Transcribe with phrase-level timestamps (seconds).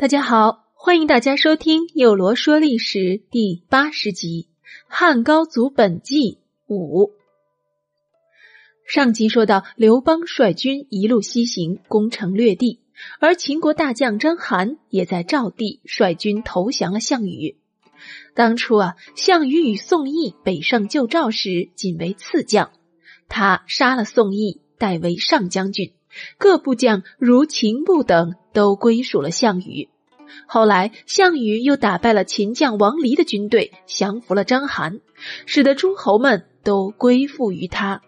[0.00, 2.98] 大家好，欢迎大家收听《幼罗说历史》
[3.32, 4.46] 第八十集
[4.86, 6.38] 《汉高祖本纪
[6.68, 7.06] 五》。
[8.86, 12.78] 上集说到，刘邦率军一路西行，攻城略地，
[13.18, 17.56] 而秦国大将章邯也在赵地率军投降了项羽。
[18.36, 22.70] 当初啊，项羽与宋义北上救赵时，仅为次将，
[23.28, 25.92] 他杀了宋义，代为上将军。
[26.38, 29.88] 各部将如秦部等都归属了项羽。
[30.46, 35.00] 后来，项羽又打败了秦将王离的军队，降服了章邯，
[35.46, 38.02] 使得诸侯们都归附于他。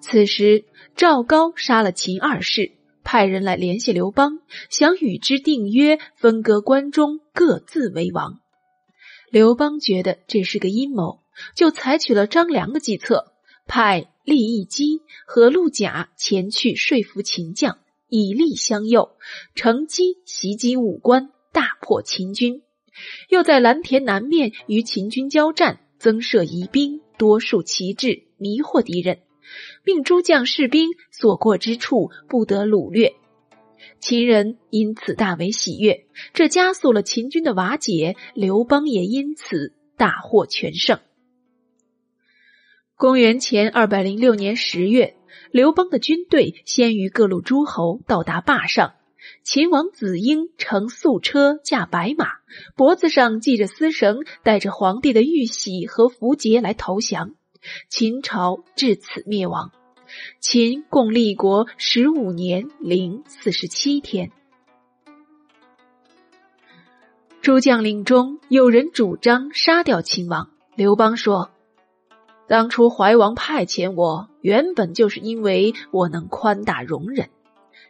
[0.00, 0.64] 此时，
[0.96, 4.38] 赵高杀了秦二世，派人来联系刘邦，
[4.70, 8.40] 想与之订约，分割关中，各自为王。
[9.30, 11.20] 刘邦觉得这是个阴谋，
[11.54, 13.32] 就采取了张良的计策，
[13.66, 14.09] 派。
[14.24, 19.16] 利益基和陆贾前去说服秦将，以利相诱，
[19.54, 22.62] 乘机袭击武关，大破秦军。
[23.28, 29.20] 又在蓝田南面与秦军交战，增设疑兵，多数旗帜，迷惑敌人，
[29.84, 33.14] 命诸将士兵所过之处不得掳掠。
[34.00, 41.00] 秦人因此大为喜悦，这加速了秦军的瓦解，刘邦也因此大获全胜。
[43.00, 45.16] 公元前二百零六年十月，
[45.50, 48.92] 刘邦的军队先于各路诸侯到达坝上。
[49.42, 52.26] 秦王子婴乘素车，驾白马，
[52.76, 57.30] 脖子上系着丝绳，带着皇帝的玉玺和符节来投降。
[57.88, 59.72] 秦朝至此灭亡。
[60.38, 64.30] 秦共立国十五年零四十七天。
[67.40, 71.50] 诸将领中有人主张杀掉秦王，刘邦说。
[72.50, 77.30] 当初怀王派遣我，原本就是因为我能宽大容忍。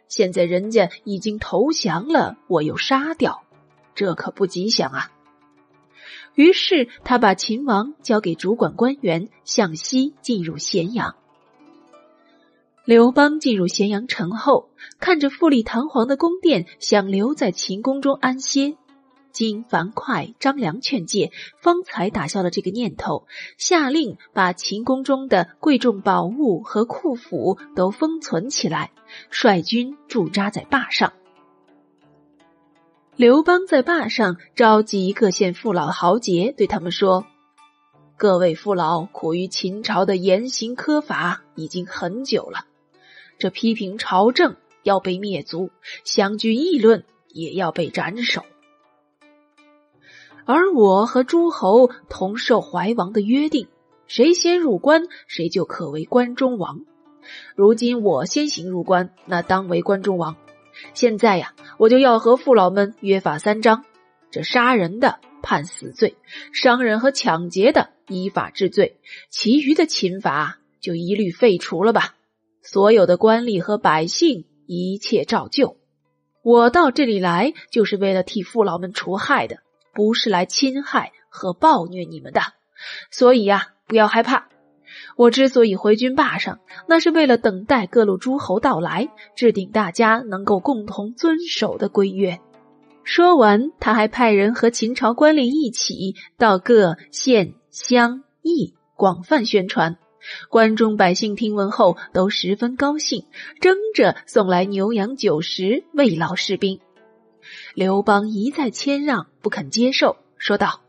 [0.07, 3.41] 现在人家已经投降了，我又杀掉，
[3.95, 5.11] 这可不吉祥啊！
[6.35, 11.15] 于是他把秦王交给主管官员，向西进入咸阳。
[12.85, 18.77] 刘邦进入咸阳城后，看着富丽堂皇的宫殿，想留在秦宫中安歇。
[19.31, 21.31] 经樊哙、张良劝诫，
[21.61, 23.25] 方才打消了这个念头，
[23.57, 28.91] 下令把秦宫中的贵重宝物和库府都封存起来，
[29.29, 31.13] 率军驻扎在坝上。
[33.15, 37.25] 刘邦在坝上召集各县父老豪杰，对他们说
[38.17, 42.65] ：“各位父老苦于秦朝的严刑苛法已经很久了，
[43.37, 45.69] 这批评朝政要被灭族，
[46.03, 48.43] 相聚议论也要被斩首。”
[50.45, 53.67] 而我和诸侯同受怀王的约定，
[54.07, 56.81] 谁先入关，谁就可为关中王。
[57.55, 60.35] 如今我先行入关，那当为关中王。
[60.93, 63.85] 现在呀，我就要和父老们约法三章：
[64.31, 66.15] 这杀人的判死罪，
[66.53, 68.97] 伤人和抢劫的依法治罪，
[69.29, 72.15] 其余的秦法就一律废除了吧。
[72.63, 75.77] 所有的官吏和百姓一切照旧。
[76.43, 79.57] 我到这里来，就是为了替父老们除害的。
[79.93, 82.41] 不是来侵害和暴虐你们的，
[83.09, 84.47] 所以呀，不要害怕。
[85.15, 92.39] 我之所以回军坝上，那是为了等待各路诸侯到来，制定大家能够共同遵守的规约。
[93.03, 99.97] 说完，他还派人和秦朝官吏一起到各县乡邑广泛宣传。
[100.49, 103.25] 关中百姓听闻后都十分高兴，
[103.59, 106.79] 争着送来牛羊酒食慰劳士兵。
[107.73, 110.81] 刘邦一再谦让，不肯接受，说道：“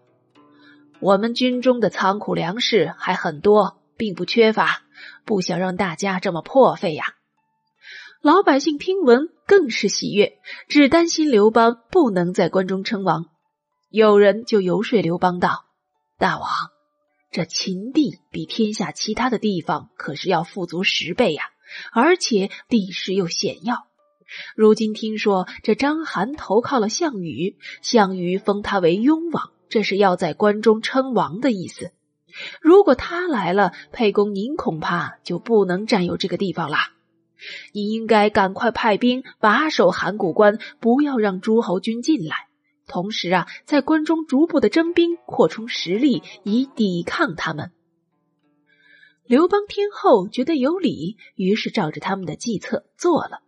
[1.00, 4.82] 我们军中的仓库粮食还很多，并不缺乏，
[5.24, 7.14] 不想让大家这么破费呀。”
[8.22, 10.38] 老百姓听闻更是喜悦，
[10.68, 13.26] 只担心刘邦不能在关中称王。
[13.90, 15.64] 有人就游说刘邦道
[16.18, 16.48] ：“大王，
[17.32, 21.50] 这秦地比天下其他的地方可是要富足十倍呀，
[21.92, 23.86] 而且地势又险要。”
[24.56, 31.92] 如今听说这章邯投靠了项羽，项羽封他为雍王，这是要在关中称王的意思。
[32.60, 36.78] 如果他来了，沛公您恐怕就不能占有这个地方了。
[37.72, 42.48] 你应该赶快派兵把守函谷关，不要让诸侯军进来。
[42.86, 47.72] 同时啊，在关中逐步的征兵，扩充实力，以抵抗他们。
[49.24, 53.40] 刘邦听后觉得有理，于是照着他们的计策做了。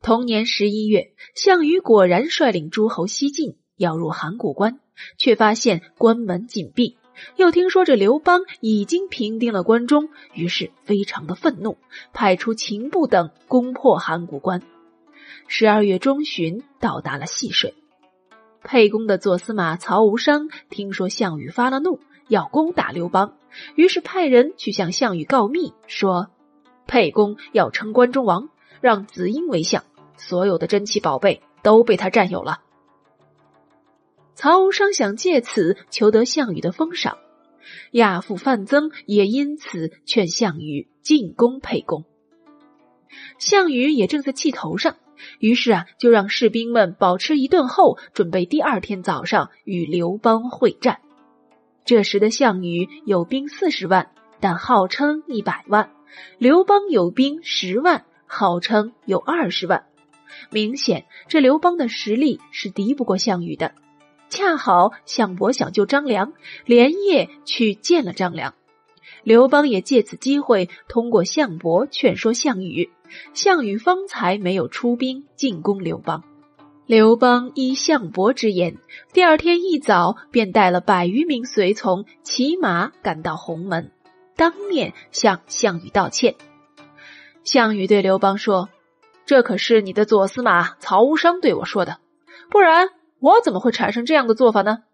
[0.00, 4.78] 同年十一月，项羽果然率领诸侯西进，要入函谷关，
[5.16, 6.96] 却发现关门紧闭。
[7.34, 11.78] 又听说这刘邦已经平定了关中，于是非常的愤怒，
[12.12, 14.62] 派出秦部等攻破函谷关。
[15.48, 17.74] 十二月中旬到达了细水。
[18.62, 21.98] 沛公的左司马曹无伤听说项羽发了怒，
[22.28, 23.36] 要攻打刘邦，
[23.74, 26.30] 于是派人去向项羽告密，说
[26.86, 28.48] 沛公要称关中王，
[28.80, 29.84] 让子婴为相，
[30.16, 32.60] 所有的珍奇宝贝都被他占有了。
[34.34, 37.18] 曹无伤想借此求得项羽的封赏，
[37.92, 42.04] 亚父范增也因此劝项羽进攻沛公。
[43.38, 44.96] 项羽也正在气头上，
[45.40, 51.00] 于是啊，就让士兵们饱吃一顿后，准备第二天早上与刘邦会战。
[51.84, 55.88] 这时的项羽有兵四十万，但号称一百万；
[56.38, 59.86] 刘邦有兵十万，号称有二十万。
[60.50, 63.72] 明显，这刘邦的实力是敌不过项羽的。
[64.28, 66.34] 恰好项伯想救张良，
[66.64, 68.54] 连夜去见了张良。
[69.24, 72.90] 刘邦也借此机会通过项伯劝说项羽，
[73.32, 76.22] 项羽方才没有出兵进攻刘邦。
[76.86, 78.76] 刘邦依项伯之言，
[79.12, 83.90] 第二天一早便带了百余名随从骑马赶到鸿门，
[84.36, 86.34] 当面向项羽道歉。
[87.50, 88.68] 项羽对刘邦说
[89.24, 91.96] ：“这可是你的左司马曹无伤对我说的，
[92.50, 92.90] 不然。”
[93.20, 94.84] 我怎么会产生这样的做法呢？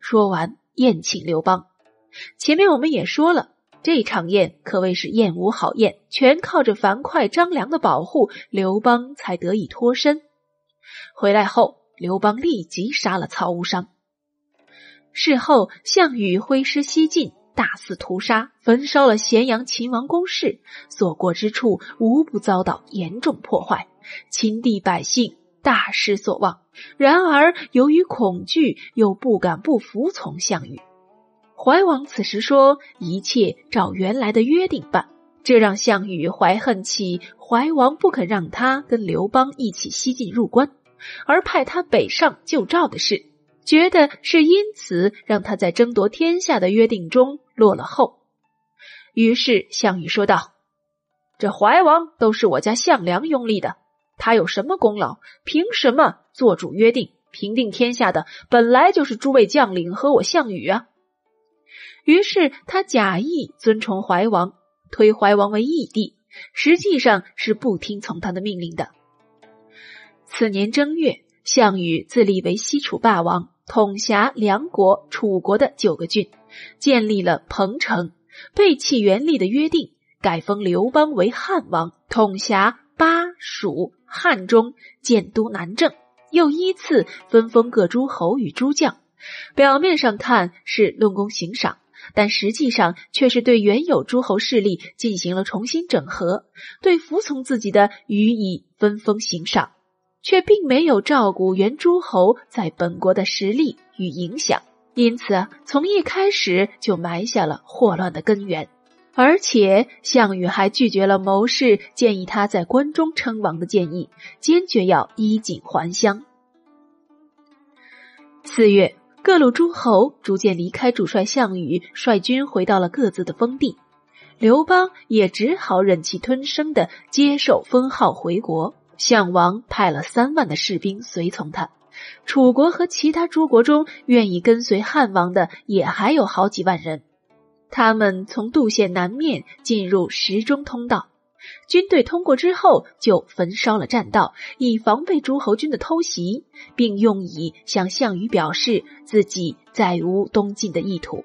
[0.00, 1.66] 说完，宴请刘邦。
[2.38, 3.52] 前面我们也说了，
[3.84, 10.22] 这场宴可谓是宴无好宴，全靠着樊哙、张良的保护，刘邦才得以脱身。
[11.14, 13.88] 回来后，刘邦立即杀了曹无伤。
[15.12, 23.88] 事后，项羽挥师西进，大肆屠杀，焚烧了咸阳秦王宫室，所过之处无不遭到严重破坏，
[24.30, 25.36] 秦地百姓。
[25.62, 26.58] 大失所望，
[26.98, 30.78] 然而由于恐惧，又不敢不服从项羽。
[31.56, 35.08] 怀王此时说：“一切照原来的约定办。”
[35.42, 40.70] 这让项羽怀恨起怀王不肯让他跟刘邦一起西进入关，
[41.24, 43.24] 而派他北上救赵的事，
[43.64, 48.20] 觉得是因此让他在争夺天下的约定中落了后。
[49.12, 50.52] 于是项羽说道
[51.38, 53.76] ：“这怀王都是我家项梁拥立的。”
[54.16, 55.18] 他有什么功劳？
[55.44, 60.86] 凭什么做主约定平定天下的本来就是诸位将领和我项羽啊！
[62.04, 64.54] 于是他假意尊崇怀王，
[64.92, 66.16] 推怀王为义帝，
[66.52, 68.90] 实际上是不听从他的命令的。
[70.26, 76.28] 次年正月，项羽自立为西楚霸王，统辖梁国、楚国的九个郡，
[76.78, 78.12] 建立了彭城，
[78.54, 83.92] 背弃原立的约定，改封刘邦为汉王，统辖巴蜀。
[84.16, 85.92] 汉中建都南郑，
[86.30, 88.98] 又依次分封各诸侯与诸将。
[89.56, 91.78] 表面上看是论功行赏，
[92.14, 96.44] 但实际上却是对原有诸侯势力进行了重新整合，
[96.80, 99.72] 对服从自己的予以分封行赏，
[100.24, 104.62] 却并没有照顾原诸侯在本国的实力与影响。
[104.94, 108.68] 因此，从一开始就埋下了祸乱的根源。
[109.12, 114.08] 而且，项羽还拒绝了谋士建议他在关中称王的建议，
[114.40, 116.24] 坚决要衣锦还乡。
[118.42, 123.76] 四月，各路诸侯逐渐离开主帅项羽，率军回到了各自的封地。
[124.38, 128.74] 刘邦也只好忍气吞声的接受封号回国。
[128.98, 131.70] 项王派了三万的士兵随从他。
[132.26, 137.02] 楚国和其他诸国中愿意跟随汉王的也还有好几万人。
[137.70, 141.08] 他们从杜县南面进入石中通道，
[141.68, 146.44] 军队通过之后就焚烧了栈道，以防备诸侯军的偷袭，
[146.76, 151.24] 并用以向项羽表示自己再无东进的意图。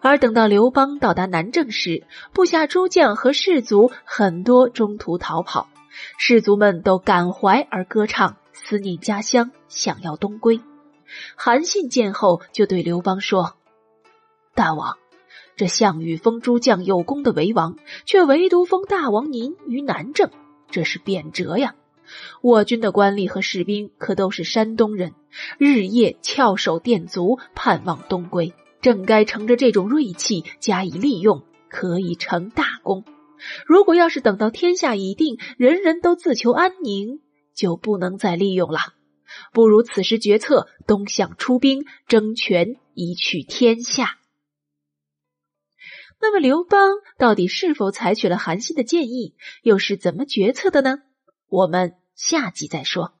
[0.00, 5.68] 而等到刘邦到达南郑时，部下诸将和士卒很多中途逃跑，
[6.18, 10.60] 士卒们都感怀而歌唱，思念家乡，想要东归。
[11.36, 13.56] 韩信见后就对刘邦说
[14.54, 14.96] ：“大王。”
[15.56, 20.30] 这项羽封诸将有功的为王，却唯独封大王您于南郑，
[20.70, 21.74] 这是贬谪呀！
[22.40, 25.12] 我军的官吏和士兵可都是山东人，
[25.58, 33.04] 日夜翘首垫足，盼望东归，正该乘着这种锐气加以利用，可以成大功。
[33.66, 37.20] 如果要是等到天下已定，人人都自求安宁，
[37.54, 38.78] 就不能再利用了。
[39.52, 44.18] 不如此时决策，东向出兵，争权以取天下。
[46.20, 50.98] 那么刘邦到底是否采取了韩信的建议，又是怎么决策的呢？
[51.48, 53.08] 我们下集再说。